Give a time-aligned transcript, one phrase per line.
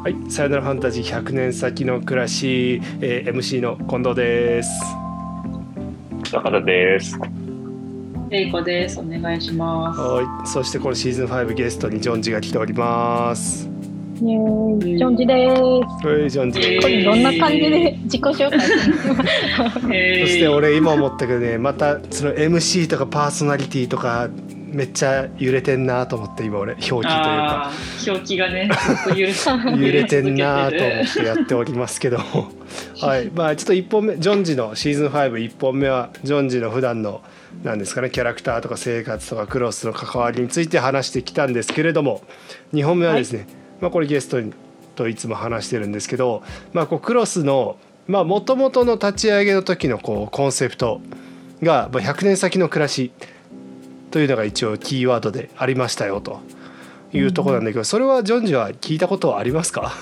[0.00, 4.70] はい、さよならファンタジー100年先の暮らし、えー、MC の近藤です。
[6.30, 7.18] 高田です。
[8.30, 9.00] れいこです。
[9.00, 10.00] お願いします。
[10.00, 13.68] はい、そしてこのシーズン5ゲストにジョンジが来ております。
[14.14, 15.48] ジョンジで
[16.00, 16.06] す。
[16.06, 16.60] はい、ジョンジ。
[16.60, 18.60] えーこれどんな感じで自己紹介
[20.22, 24.28] そして俺今思ったけどね、またその MC とかパーソナリティとか
[24.72, 27.70] めっちゃ揺れてんなと思って今俺表記というか。
[28.06, 32.18] 表記がね、 ずっと揺れ揺れてんなと思ってやっておりますけど。
[32.18, 32.52] も
[33.00, 33.30] はい。
[33.34, 37.22] まあちょっと1本目ジョンジのシーズン51本目はジョンジの普段の
[37.62, 42.22] なんですかねキャラクターとか生活とかクロスの関わりについて話してきたんですけれども
[42.74, 43.46] 2本目はですね、
[43.80, 44.52] まあこれゲストに
[44.94, 47.76] といつも話してるんですけど、まあ、こうクロスの
[48.08, 51.00] もともとの立ち上げの時のこうコンセプト
[51.62, 53.12] がまあ100年先の暮らし
[54.10, 56.40] というのが一応キーワードでありましたよと
[57.12, 59.92] いうところなんだけど、それはジョンジは聞いたことはありますか？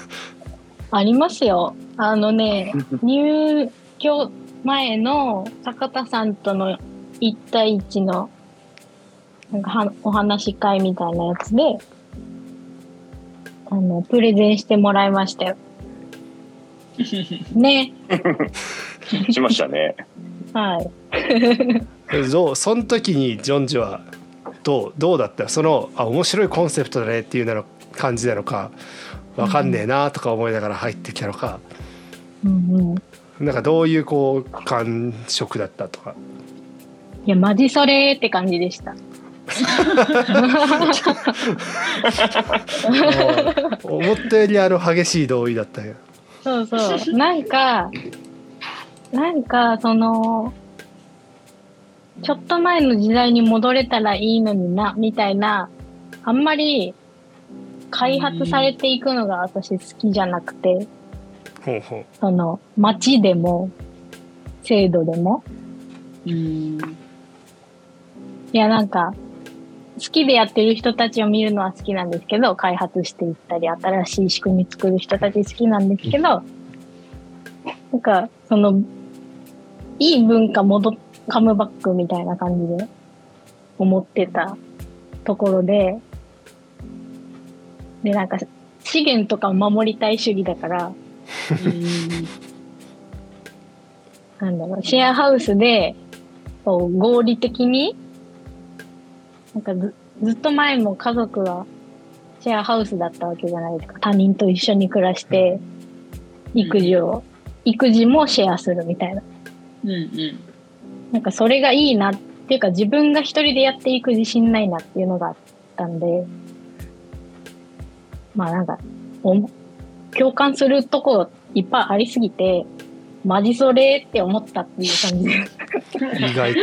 [0.91, 1.75] ありますよ。
[1.97, 2.73] あのね、
[3.03, 4.31] 入居
[4.65, 6.79] 前の坂田さんとの
[7.21, 8.31] 一対一の
[9.51, 11.79] なんかはお話し会みたいなやつで、
[13.71, 15.57] あの、プレゼンしてもらいましたよ。
[17.55, 17.93] ね。
[19.31, 19.97] しましたね。
[20.55, 21.87] はい。
[22.31, 24.01] どうその時にジョンジは
[24.63, 25.49] どうどうだった？
[25.49, 28.71] そのあ面白いコンセプトだねっていうなの感じなのか
[29.37, 31.61] わかんねえなとか思いながら入ってきたのか、
[32.45, 32.95] うん
[33.39, 33.45] うん。
[33.45, 36.15] なんかどういうこう感触だったとか？
[37.27, 38.95] いや、マジそれって感じでした。
[43.83, 45.95] 思ったよりあの激しい同意だったよ。
[46.45, 47.17] そうそう。
[47.17, 47.91] なんか、
[49.13, 50.53] なんか、その、
[52.23, 55.69] ちょっと前の時代に戻れたらいいのにな、みたいな、
[56.25, 56.95] あんまり
[57.91, 60.87] 開発されていくのが私好きじゃなくて、
[61.65, 63.71] ほうほうその、街でも、
[64.63, 65.43] 制度でも。
[66.27, 66.79] うん
[68.53, 69.13] いや、なんか、
[69.97, 78.81] 好きでやってる人たちを見るのは好きなんですけど、開発していったり、新しい仕組み作る人たち好きなんですけど、なんか、その、
[79.99, 80.95] いい文化戻っ、
[81.29, 82.89] カムバックみたいな感じで
[83.79, 84.57] 思ってた
[85.25, 85.99] ところで、
[88.03, 88.39] で、なんか、
[88.85, 90.93] 資源とかを守りたい主義だから、
[94.41, 95.97] なんだろう、シェアハウスで、
[96.65, 97.97] こう合理的に、
[99.55, 101.67] なんかずずっと前も家族は
[102.41, 103.99] シェアハウスだったわけじゃないですか。
[104.01, 105.59] 他人と一緒に暮らして、
[106.55, 107.23] 育児を、
[107.65, 109.23] 育児もシェアするみたいな。
[109.85, 110.46] うんうん
[111.13, 112.15] なんかそれがいいなっ
[112.49, 115.37] ていうか自分が一人でやっていく自信ないなっていうのがあっ
[115.77, 116.27] たんで、
[118.35, 118.79] まあなんか、
[119.23, 119.49] お
[120.17, 122.67] 共感するとこいっぱいありすぎて、
[123.25, 125.29] マジそれって思ったっていう感じ。
[126.21, 126.31] で。
[126.31, 126.61] 意外と。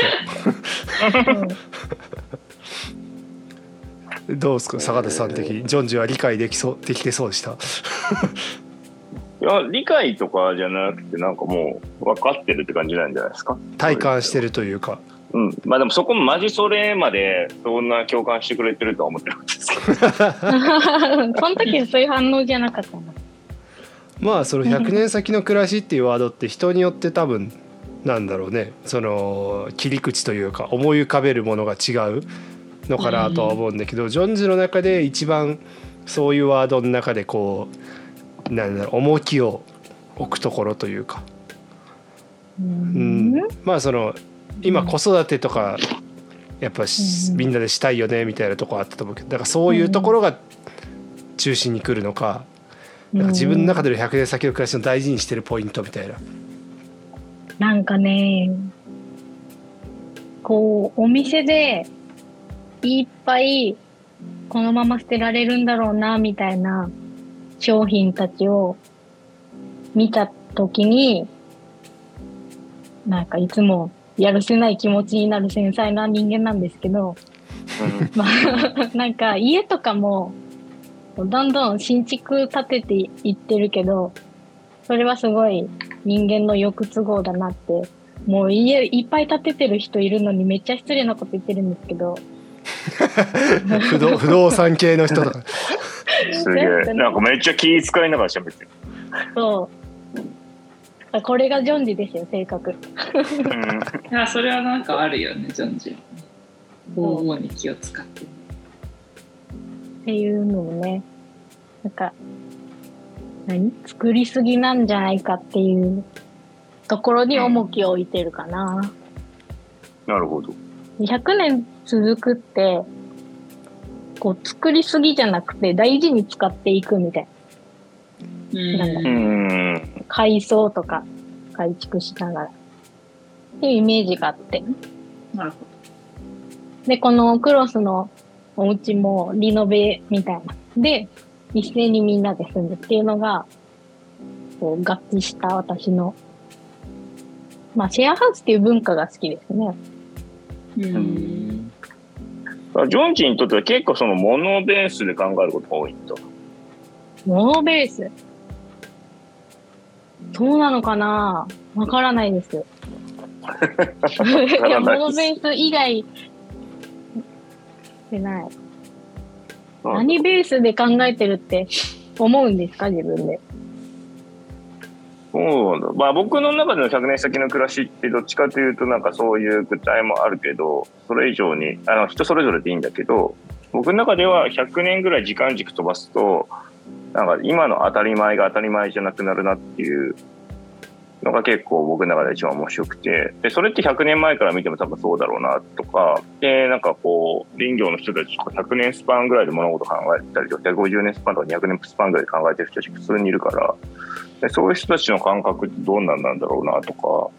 [4.30, 4.40] うん。
[4.40, 5.66] どうですか坂田さん的に？
[5.66, 7.58] ジョンジは理解できそうできてそうでした？
[9.44, 13.58] いや、理解とかじゃなくて、なんかもう分かってるって感じなんじゃないですか？
[13.78, 15.00] 体感してるというか
[15.34, 15.58] うん。
[15.66, 21.34] まあでもそこもマジそれまで、そんな共感してくれてるとは思ってなかったですけど。
[21.42, 23.04] その時はそういう反応じゃなかったな。
[24.22, 27.52] まあその100年先の暮らしっていうワードって人によって多分
[28.06, 32.22] なんだろうねその切り口というか思い浮かべるものが違う
[32.88, 35.60] のかなとは思うんだけど、ジョンジの中で一番
[36.06, 37.78] そういうワードの中でこう
[38.50, 39.64] なんだろう重きを
[40.16, 41.24] 置くところというか、
[42.60, 44.14] ううんん、まあその
[44.62, 45.78] 今子育てとか
[46.60, 46.84] やっぱ
[47.34, 50.38] みんなでしたいよねみたいなとこあったと思うけどだからそういうところが
[51.38, 52.46] 中心に来るのか。
[53.14, 56.16] なんか自分の中での100年先の暮らしの大事にしてるポイントみたいな。
[57.60, 58.50] なんかね、
[60.42, 61.86] こう、お店で
[62.82, 63.78] いっぱい
[64.50, 66.90] このまま捨てられるんだろうな、みたいな
[67.64, 68.76] 商品たちを
[69.96, 71.26] 見たときに、
[73.08, 77.16] なんかいつもやるせない気持ちになる繊細な人間なんですけど、
[78.16, 80.34] まあ、 なんか家とかも
[81.18, 84.12] どんどん新築建てていってるけど、
[84.86, 85.66] それはすごい
[86.04, 87.84] 人間の欲都合だなって、
[88.26, 92.18] もう家いっぱい建ててる人いるのにめっちゃ失礼なこと言ってるんですけど、
[93.90, 95.44] 不動不動産系の人とか。
[96.34, 96.94] すげえ。
[96.94, 98.70] なんかめっちゃ気遣いながら喋ってる。
[99.36, 99.70] そ
[101.14, 101.22] う。
[101.22, 102.72] これがジョンジですよ、性格。
[102.72, 102.76] うん
[104.12, 105.96] いやそれはなんかあるよねジョンジ
[106.96, 108.24] 方々に気を使って
[110.04, 111.02] っていうのをね、
[111.82, 112.14] なんか、
[113.48, 113.72] 何？
[113.86, 116.04] 作りすぎなんじゃないかっていう
[116.90, 118.82] ところに重きを置いてるかな。
[120.06, 120.54] なるほど。
[121.00, 122.82] 100年続くって、
[124.24, 127.28] こう作りすぎじゃなくて大事に使っていくみたい
[128.24, 128.26] な。
[128.54, 130.06] うーうんん。
[130.08, 131.04] 改装とか
[131.52, 132.46] 改築しながら。
[132.46, 132.52] っ
[133.60, 134.64] ていうイメージがあって。
[135.34, 135.58] なるほ
[136.88, 138.10] で、このクロスの
[138.56, 140.56] お家もリノベみたいな。
[140.78, 141.10] で、
[141.54, 143.46] 一斉にみんなで住むっていうのが、
[144.58, 146.16] こう合致した私の、
[147.76, 149.76] まあシェアハウスっていう文化が好きですね。
[150.78, 150.88] ど。
[150.88, 151.53] うん。
[152.90, 156.16] ジョンジにとっては結構そのモノベースで考えることが多いと。
[157.26, 158.10] モノベース？
[160.34, 161.48] そうなのかな？
[161.76, 162.56] わからないです。
[162.58, 162.60] い
[164.70, 166.04] や、モノベース以外っ
[168.10, 168.46] てない。
[169.84, 171.68] 何ベースで考えてるって
[172.18, 172.90] 思うんですか？
[172.90, 173.40] 自分で。
[175.34, 175.96] そう。
[175.96, 183.36] まあ僕の中での100年先の暮らしってどっちかというとなんかそういう具体もあるけど、それ以上に、あの人それぞれでいいんだけど、
[183.72, 186.48] 僕の中では100年ぐらい時間軸飛ばすと、
[187.14, 190.16] なんか今の当たり前が当たり前じゃなくなるなっていう
[191.24, 203.76] のが結構僕の中で一番面白くて、で、それって100年前から見ても多分そうだろうなとか、で、なんかこう、林業の人たちとか100年スパンぐらいで物事考えたりとか、150年スパンとか200年スパンぐらいで考えてる人たち普通にいるから、
[204.50, 207.30] そういう人たちの感覚ってどんなんなんだろうなとか、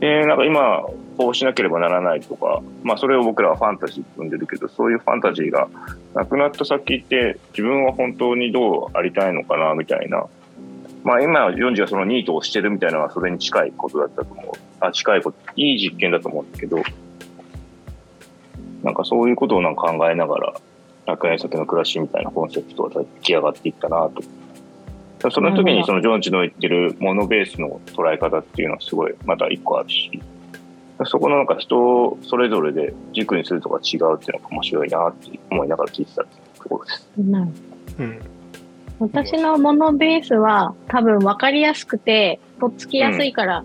[0.00, 0.82] で、なんか今、
[1.16, 5.68] こうしなければならないとか、まあそれを僕らはファンタジーって呼んでるけど、そういうファンタジーが
[6.14, 10.26] なくなった先って自分は本当にどうありたいのかなみたいな。
[11.04, 14.46] まあ今、ヨンジがそのニートをしてるみたいなのはそれに近いことだったと思う。
[14.80, 16.82] あ、近いこと、いい実験だと思うんだけど、
[18.82, 20.54] なんかそういうことをなんか考えながら、
[21.06, 24.22] 100年先の暮らしみたいなコンセプトが出来上がっていったなと
[25.30, 30.22] その時にそのジョンチの言ってるモノベースの捉え方っていうのはすごいまた一個あるし、
[31.06, 37.10] そこのなんか人それぞれで軸にするとか違うっていうのが面白いなって思いながら聞いてたところです。
[37.18, 37.50] なる
[37.98, 38.20] うん
[39.00, 43.64] 私のモノベースは多分分かりやすくて、とっつきやすいから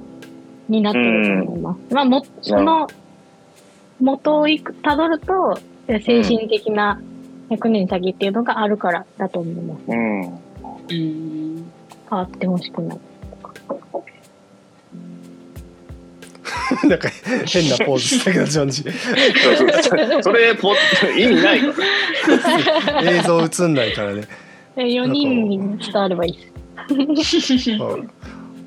[0.68, 1.94] になってると思います。
[1.94, 2.88] まあも、その
[4.00, 7.00] 元をいく、たどると、精神的な
[7.50, 9.82] 100年先っていうのがあるからだと思います。
[9.88, 10.40] うん。
[10.90, 11.72] うん。
[12.10, 13.00] 変わってほしくない。
[16.88, 17.10] なんか
[17.48, 18.86] 変なポーズしたけどジョンジ
[20.24, 20.76] それポ
[21.18, 21.68] 意味ないか
[22.92, 23.02] ら。
[23.12, 24.28] 映像映んないからね
[24.76, 26.38] 4人に伝わればいい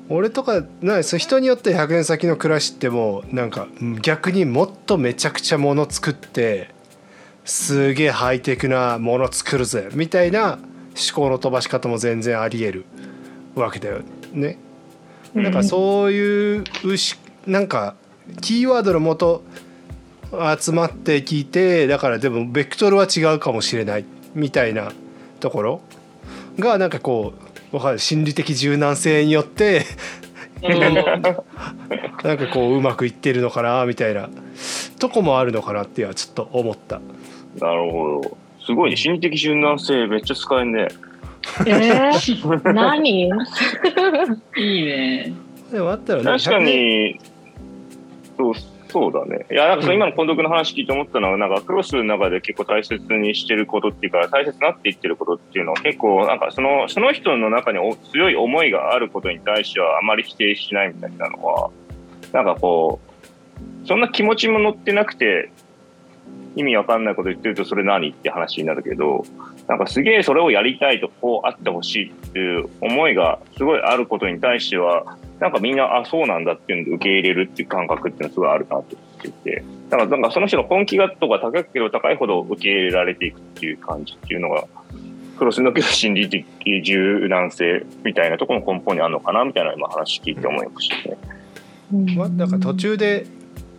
[0.09, 6.69] 俺とかなんそう人によって100年先の暮らしってもうなんかうん逆にもっとめちゃくちゃもの作って
[7.45, 10.59] すげえハイテクなもの作るぜみたいな
[10.95, 12.85] 思考の飛ばし方も全然ありえる
[13.55, 14.01] わけだよ
[14.33, 14.57] ね。
[15.33, 17.17] なんかそういうし
[17.47, 17.95] なんか
[18.41, 19.43] キーワードのもと
[20.59, 24.91] 集まって聞いてだからでもベクトルは違うかもしれないみたいな
[25.39, 25.81] ところ
[26.59, 27.33] がなんかこ
[27.71, 29.85] うわかる心理的柔軟性によって
[32.23, 34.29] なんかこううまくいってるのかなみたいな
[34.99, 37.01] とこもあるのかなっていうのはちょっと思った。
[37.59, 38.37] なるほど。
[38.65, 38.95] すごいね。
[38.95, 40.87] 心理的柔軟性めっちゃ使えんね。
[41.65, 43.23] えー、 何？
[43.23, 43.29] い
[44.81, 45.33] いね。
[45.71, 47.19] でもあったらね確か100年に、
[48.37, 48.53] そう、
[48.89, 49.45] そうだね。
[49.51, 61.71] いや、なんかその今の近藤君の話聞いて思ったのは、なんかクロスの中で結構大切にしてることっていうか、大切になっていってることっていうのは結構、なんかその、その人の中にお強い思いがあることに対してはあまり否定しないみたいなのは、
[62.31, 62.99] なんかこ
[63.83, 65.51] う、そんな気持ちも乗ってなくて、
[66.55, 68.09] 意味わかんないこと言ってるとそれ何？
[68.09, 69.25] って話になるけど、
[69.67, 78.85] なんかすげえそれをやりたいとこうあってほしいっていう思いがすごいあることに対しては、なんかみんな、あ、そうなんだっていうので受け入れるっていう感覚っていうのはすごいあるなと思っ
[79.21, 84.65] ていて、だからなんかその人の根気がとか高ければ高いほど受け入れられていくっていう感じっていうのが、
[85.37, 86.45] クロス抜けた心理的
[86.83, 91.17] 柔軟性みたいなところの根本にあるのかなみたいな今話聞いて思いましたね。
[92.15, 93.25] まなんか途中で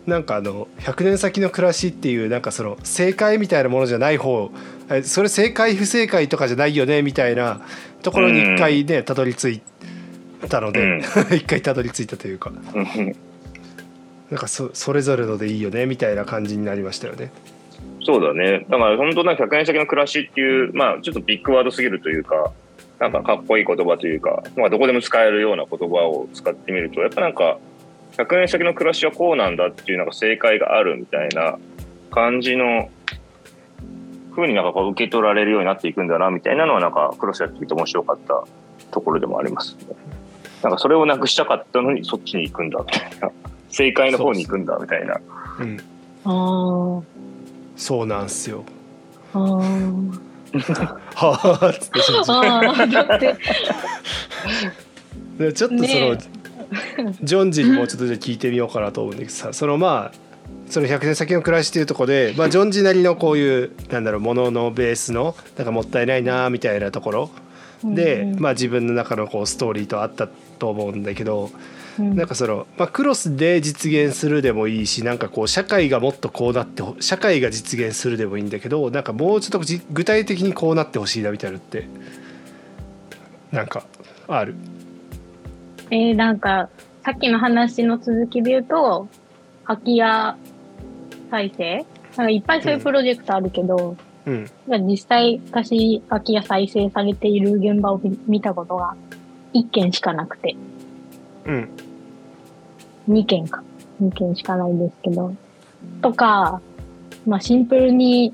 [0.07, 4.51] なんかあの100年先の暮らしっていうなんかその正解みたいなものじゃない方
[4.89, 7.61] えそれ正解不正解とかじゃないよねみたいな
[8.03, 9.61] ところに一回ねたどり着い
[10.47, 11.01] たので
[11.35, 13.15] 一回たどり着いたというかうん
[14.29, 17.31] なんかそそれぞれのでいいよねみたいな感じになりましたよね。
[18.03, 18.65] そうだね。
[18.69, 22.51] だから本当なんか100年先の暮らしっていう、まあちょっとビッグワードすぎるというか、
[22.99, 27.57] なんかかっこいい言葉というか、まあどこでも使えるような言葉を使ってみると、やっぱなんか
[28.13, 31.57] 100年先の暮らしはこうなんだっていうなんか正解があるみたいな
[32.11, 32.89] 感じの
[34.33, 38.45] ふうになんかこう受け取られるようになっていくんだなみたいなのはなんかクロスやってみて面白かった
[38.91, 39.83] ところでもあります、ね、
[40.61, 43.31] なんかそれをなくしたかったのにそっちに行くんだみたいな
[43.69, 45.19] 正解の方に行くんだみたいな
[45.59, 45.79] うん
[46.25, 47.01] あ
[47.75, 48.63] そうなんすよ
[49.33, 49.39] あ。
[49.39, 49.41] あ
[51.15, 51.25] あ。
[51.27, 52.87] はあっつって正直ああ。
[52.87, 53.35] だって。
[55.37, 56.17] でちょっとその、ね
[57.23, 60.25] ジョンジにもうちょっとじゃあ聞いてみようかなと思うんだけどさそのまあ
[60.69, 67.29] その100年先の暮らしっていうところで、まあ、ジョンジなりのこういうなんだろうもののベースのなんかもったいないなみたいなところ
[67.83, 71.51] で、うんうんまあ、自分の中のこうストーリーとあったと思うんだけど、うん
[71.97, 81.87] なんかその、まあ、クロスで実現するでもいいしなんかこう社会がもっとこうなってほ社会が実現するでもいいんだけどなんかもうちょっとじ具体的にこうなってほしいなみたいなのって
[83.51, 83.85] なんか
[84.27, 84.55] ある？
[85.91, 86.69] えー、なんか、
[87.03, 89.07] さっきの話の続きで言うと、
[89.65, 90.35] 空き家
[91.29, 91.85] 再生？
[92.17, 94.49] なんかいっぱいそういうプロジェクトあるけど、うん
[94.87, 98.95] 実際私、空き家再生されている現場を見見たことが
[99.53, 100.55] 1件しかなくて、
[101.45, 101.69] うん
[103.07, 103.63] 2件か。
[104.01, 105.33] 2件しかないんですけど。
[106.01, 106.61] とか、
[107.27, 108.33] まあシンプルに、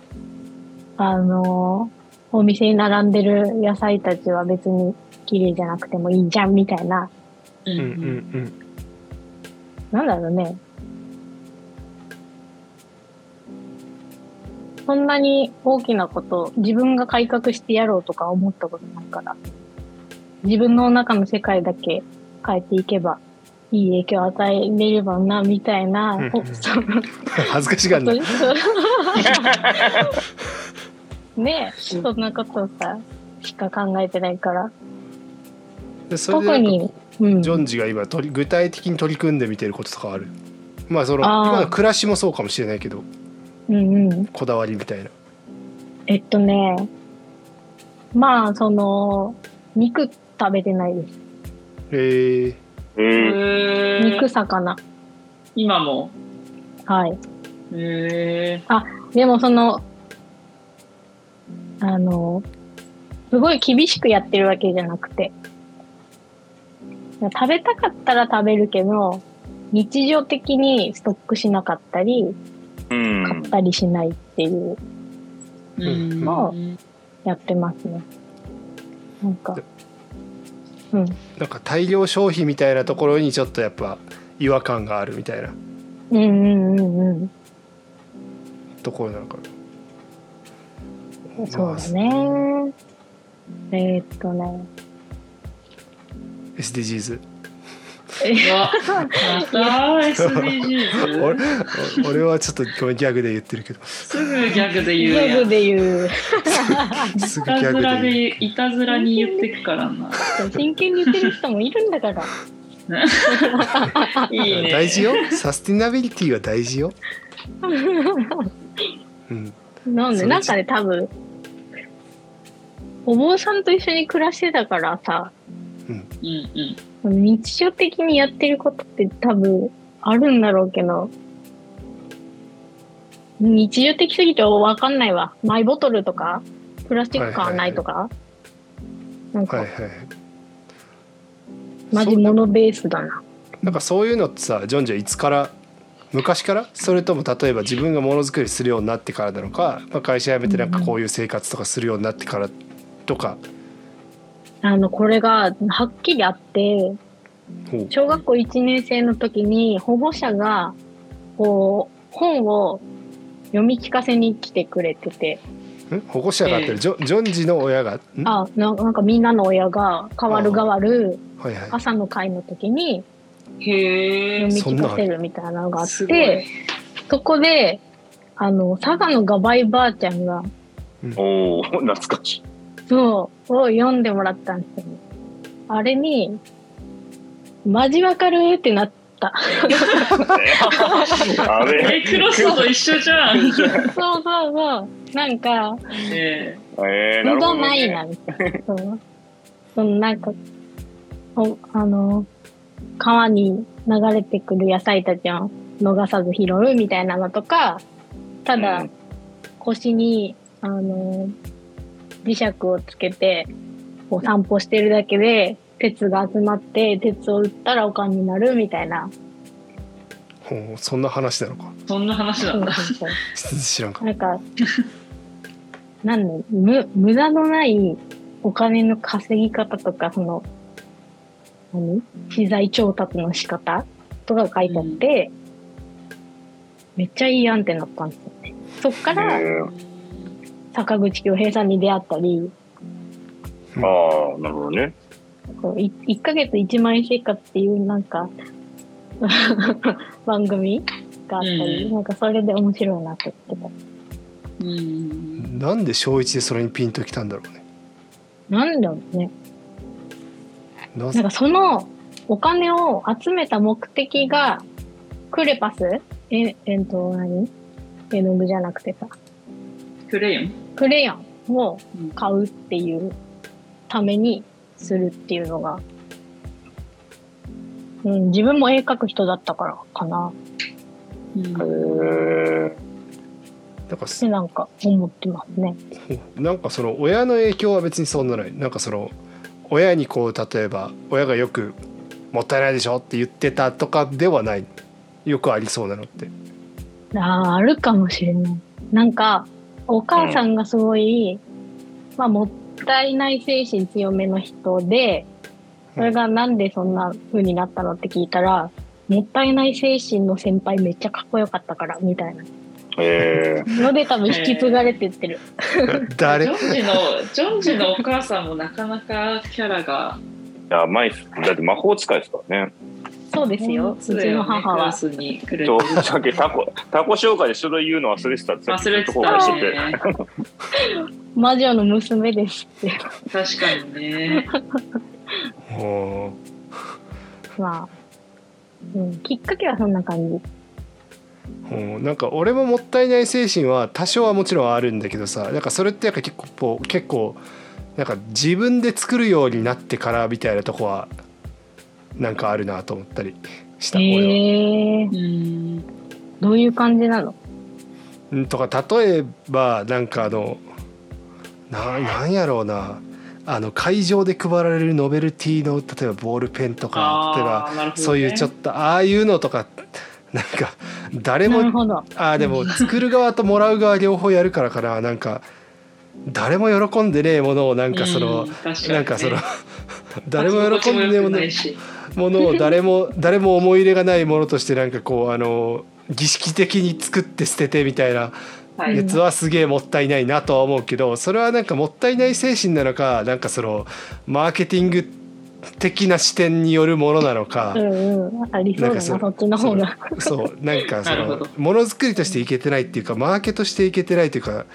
[0.98, 1.92] あの、
[2.32, 7.10] お店に並んでる野菜たちは別に綺麗じゃなくてもいいじゃんみたいな、
[7.66, 8.54] うんうんうんうん
[9.92, 10.58] なんだろうね。
[14.86, 19.36] そんなに大きなこと、自分が改革してやろうとか思ったことないから、
[20.44, 22.04] 自分の中の世界だけ
[22.46, 23.20] 変えていけば、
[23.72, 26.84] いい影響を与えれればな、みたいな、うんおその
[27.52, 28.14] 恥ずかしがんな
[31.38, 32.98] ねえ、そんなことさ、
[33.42, 34.72] しか考えてないから。
[36.10, 37.01] 特に、うん。
[37.22, 40.28] ジョンジが今取り具体的に取り組んでみてることとかある？
[40.90, 43.04] まあそのあー今の暮らしもそうかもしれないけど
[43.70, 44.26] うんうん。
[44.28, 45.10] こだわりみたいな
[46.08, 46.76] えっとね、
[48.14, 49.36] まあ、その、
[49.76, 50.10] 肉
[50.40, 51.20] 食べてないです。
[51.92, 52.56] えー、
[52.98, 54.76] えーへー肉、魚。
[55.56, 56.10] 今も？
[56.86, 57.18] はい。
[57.74, 58.62] へ
[59.14, 59.82] でもその、
[61.80, 62.44] あの、
[63.30, 65.32] すごい厳しくやってるわけじゃなくて、
[67.30, 69.22] 食べたかったら食べるけど、
[69.72, 72.36] 日常的にストックしなかったり、
[72.90, 74.78] うん買ったりしないっていう、
[75.80, 75.84] え。
[75.84, 76.24] うん。
[76.24, 76.58] まあ
[77.24, 78.02] やってますね。
[79.24, 79.56] なんか、
[80.92, 81.06] うん。
[81.38, 83.98] なんか大量消費みたいなところにちょっとやっぱ
[84.40, 85.50] 違和感があるみたいな
[86.12, 87.32] うんうんうんうん。
[88.84, 89.38] ところなのか
[91.38, 92.74] なそうだね。
[93.72, 94.66] えーっとね。
[96.62, 97.20] SDGs
[98.22, 99.60] また
[100.08, 101.24] SDGs?
[101.24, 105.40] 俺俺はちょっとごめんギャグで言ってるけどすぐギャグでギ言うやん。
[105.40, 106.10] ャグで言う。
[107.28, 110.12] すぐギャいたずらグで言うで、いたずらに言ってくからな。
[110.56, 112.24] 真剣に言ってる人もいるんだから。
[114.32, 114.72] いいね。
[114.72, 116.92] 大事よサスティナビリティは大事よ、
[117.62, 119.54] うん、
[119.86, 121.08] なんで、なんかね、多分、
[123.06, 125.32] お坊さんと一緒に暮らしてたからさ、
[125.92, 127.24] うんうん。
[127.24, 129.70] 日常的にやってることって多分
[130.02, 131.10] あるんだろうけど、
[133.40, 135.34] 日常的すぎてわかんないわ。
[135.44, 136.42] マイボトルとか、
[136.88, 138.10] プラスチック買わないとか、
[139.34, 139.92] なんかはい、はい
[141.92, 143.22] マジモノベースだな。
[143.62, 145.50] なんかそういうのってさジョンジはいつから
[146.14, 146.68] 昔から？
[146.74, 152.50] それとも例えば自分がものづくりするようになってからなのか、まあ、会社辞めてなんかこういう生活とかするようになってから
[153.06, 153.38] とか、
[154.62, 156.94] あの、これがはっきりあって、
[157.90, 160.74] 小学校1年生の時に保護者が、
[161.38, 162.80] こう、本を
[163.48, 165.40] 読み聞かせに来てくれてて、
[165.96, 166.80] ん保護者があってる、ええ。
[166.80, 167.96] ジョジョンジの親が？
[167.96, 168.00] ん？
[168.26, 171.70] あななんかみんなの親が変わる変わるはいはい。
[171.72, 173.04] 朝の会の時に
[173.60, 174.52] へえ。
[174.52, 176.46] 読み聞かせるみたいなのがあって、
[177.10, 177.80] そこで、
[178.36, 180.44] あの、佐賀のガバイばあちゃんが、
[181.18, 182.44] おお懐かしい。
[182.92, 184.98] そう、を読んでもらったんですよね。
[185.70, 186.38] あれに、
[187.66, 189.32] マジわかるってなった。
[191.48, 192.00] あれ？
[192.00, 193.54] え、クロスと一緒じゃん。
[193.54, 194.88] そうそうそう。
[195.14, 195.78] なんか、
[196.12, 197.94] ええー、なるほど、ないね。
[197.94, 198.60] な、みたいな。
[198.68, 199.00] そう。
[199.74, 200.34] そのなんか、
[201.38, 202.26] おあの、
[202.98, 207.80] 川に流れてくる野菜たちを逃さず拾うみたいなのとか、
[208.44, 208.92] ただ、うん
[209.60, 211.30] 腰に、あの、
[212.24, 213.48] 磁石をつけて、
[214.10, 219.10] こう散歩してるだけで、鉄が集まって、鉄を売ったらお金になるみたいな。
[220.44, 222.74] ほうそんな話なのかー、そんな話なんだ。
[222.74, 224.40] そうそうそう知らんかなんか、
[226.04, 227.98] なんだむ、無駄のない
[228.44, 230.44] お金の稼ぎ方とか、その、
[231.74, 232.02] 何？
[232.30, 233.86] 資材調達の仕方
[234.26, 235.32] とか書いてあって、
[236.98, 238.54] めっちゃいい案ってなったんですよね。
[238.82, 239.40] そっから、
[240.74, 242.50] 坂口恭平さんに出会ったり、
[243.78, 244.94] ああ、なるほどね。
[245.62, 248.30] こうい1ヶ月1万円生活っていうなんか
[250.26, 250.84] 番組
[251.28, 251.94] があったり、うん。
[251.94, 253.70] なんかそれで面白いなって言ってた。
[254.64, 255.60] うん。
[255.60, 257.64] なんで小一でそれにピンときたんだろうね。
[258.50, 259.30] なんだろうね。
[260.96, 261.88] ななんかその
[262.28, 264.62] お金を集めた目的が
[265.32, 266.02] クレパス？
[266.30, 267.50] え、えっと何？
[268.14, 269.08] 絵の具じゃなくてさ、
[270.12, 270.52] クレヨン？
[270.76, 271.14] クレヨ
[271.48, 272.10] ンをうん。
[272.12, 273.12] 買うっていう
[273.88, 274.44] ために
[274.78, 275.80] するっていうのが、
[278.04, 280.32] うん、自分も絵描く人だったからかな。
[281.36, 281.44] うん。
[281.44, 281.48] へ
[282.72, 282.78] え。
[283.90, 285.76] なんかってなんか思ってますね。
[286.36, 288.54] なんかその親の影響は別にそんなない。
[288.54, 289.10] なんかその
[289.70, 291.74] 親にこう例えば親がよく
[292.32, 294.66] 「もったいないでしょ」って言ってたとかではない。
[295.24, 296.28] よくありそうなのって。
[297.16, 298.54] ああ、あるかもしれない。
[298.92, 299.46] なんか、
[299.88, 301.40] お母さんがすごい、
[302.18, 302.50] まあ、もっ
[302.86, 305.26] たいない精神強めの人で、
[305.96, 308.70] それがなんでそんな風になったのって聞いたら、
[309.10, 313.82] もったいない精神の先輩めっちゃかっこよかったから、みたいなへえ。
[313.82, 315.40] ので多分引き継がれて言ってる。
[316.18, 316.46] 誰？
[316.46, 316.94] ジョンジの
[317.34, 320.18] ジョンジのお母さんもなかなかキャラが
[320.70, 322.74] いや、マイス、だって魔法使いですからね。
[323.34, 324.92] そうですよ、うちの母は。
[324.92, 325.68] スに来る
[326.04, 328.56] さっきタコ、タコ紹介でそれ言うの忘れてた。
[328.56, 329.14] って忘れて。
[329.14, 330.22] たね。
[331.36, 332.92] 魔女の娘ですって。
[333.32, 334.50] 確かにね。
[335.80, 335.84] う。
[335.84, 336.34] ん
[337.58, 337.88] まあ、
[338.96, 340.42] うん、きっかけはそんな感じ。
[341.72, 341.76] う。
[341.76, 345.52] んなんか俺ももったいない精神は多少はもちろんあるんだけどさ。
[345.52, 347.38] なんかそれってなんか結構結構
[347.96, 351.08] なんか自分で作るようになってからみたいなとこは
[352.16, 353.36] なんかあるなと思ったり
[353.80, 354.22] した、俺は。
[354.22, 355.84] へえうん。
[356.42, 357.36] どういう感じなの？
[358.32, 360.58] うんとか例えばなんかあの
[361.70, 363.00] ななんやろうな。
[363.44, 367.94] あの会場で配られるノベルティの例えばボールペンとか例えばね。
[367.96, 369.66] そういうちょっとああいうのとか
[370.32, 370.74] なんか
[371.16, 371.60] 誰も。
[372.16, 375.02] あーでも作る側ともらう側両方やるからかな。
[375.02, 375.42] なんか
[376.28, 378.56] 誰も喜んでねえものをなんかその、うんね。
[378.90, 379.38] なんかその
[380.30, 381.40] 誰も喜んでねえもの
[382.16, 388.32] ものを誰も 誰も思い入れがないものとしてなんかこうあの儀式的に作って捨ててみたいな
[388.78, 393.86] はいやつはすげえもったいないなとは思うけどそれはなんかもったいない精神なのかなんかその
[394.28, 395.06] マーケティング
[395.80, 398.56] 的な視点によるものなのかうんうん。
[398.56, 399.98] ありそうだな、なんかそそっちの方が。
[400.20, 404.66] そうなんかその ものづくりとしていけてないっていうかマーケとしていけてないというか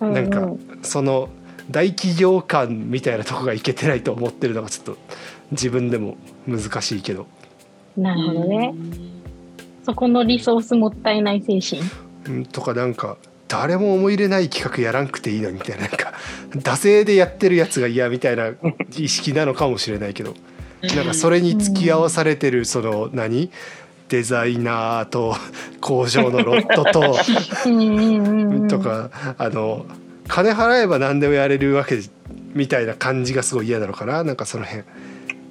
[0.00, 1.28] うんなんかうんその
[1.70, 4.96] 大企業感みたいなとこがいけてないと思ってるのがちょっと
[5.52, 7.26] 自分でも難しいけど、
[7.96, 8.74] なるほどね。
[9.84, 11.82] そこのリソースもったいない精神。
[12.26, 13.16] うん、とかなんか
[13.48, 16.14] 誰も思い入れない企画やらんくていいのにみたいななんか
[16.56, 18.52] 惰性でやってるやつが嫌みたいな
[18.96, 20.34] 意識なのかもしれないけど
[20.94, 23.50] なんかそれに付き合わされてるその何？
[24.08, 25.34] デザイナーと
[25.80, 27.16] 工場のロットと。
[28.68, 29.86] とかあの
[30.28, 31.98] 金払えば何でもやれるわけ
[32.52, 34.84] みたいな感じがすごい嫌なのかななんかその辺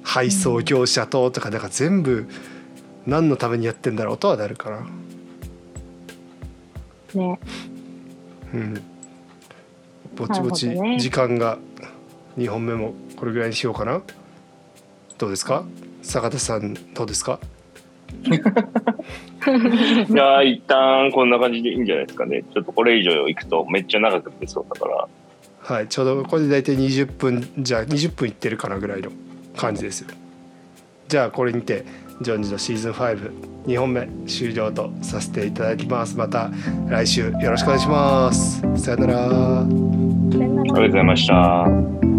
[0.02, 2.26] 配送業者ととかなんか全部
[3.06, 4.86] 何のためにやってんだろうとはなるかな。
[7.14, 7.38] ね。
[8.54, 8.82] うん、
[10.16, 11.58] ぼちぼち時間が
[12.38, 14.02] 2本目もこれぐらいにしようかな
[15.18, 15.64] どうですか？
[16.02, 17.38] 坂田さんどうですか？
[18.22, 22.44] いやー、一旦こんな感じでいいんじゃないですかね。
[22.52, 25.08] ちょっとこれ以上行くとめっちゃ長くなりそうだから。
[25.64, 29.10] はいちょうどこれで大体20分じゃあ20分いってるかなぐらいの
[29.56, 30.08] 感じですよ。
[31.08, 31.84] じゃあこれにて
[32.22, 36.16] ジョンジのシーズン52本目終了とさせていただきます。
[36.16, 36.50] また
[36.88, 38.60] 来週よろしくお願いします。
[38.76, 39.60] さよならさよなら。
[39.60, 39.64] あ
[40.64, 42.11] りがとうございました。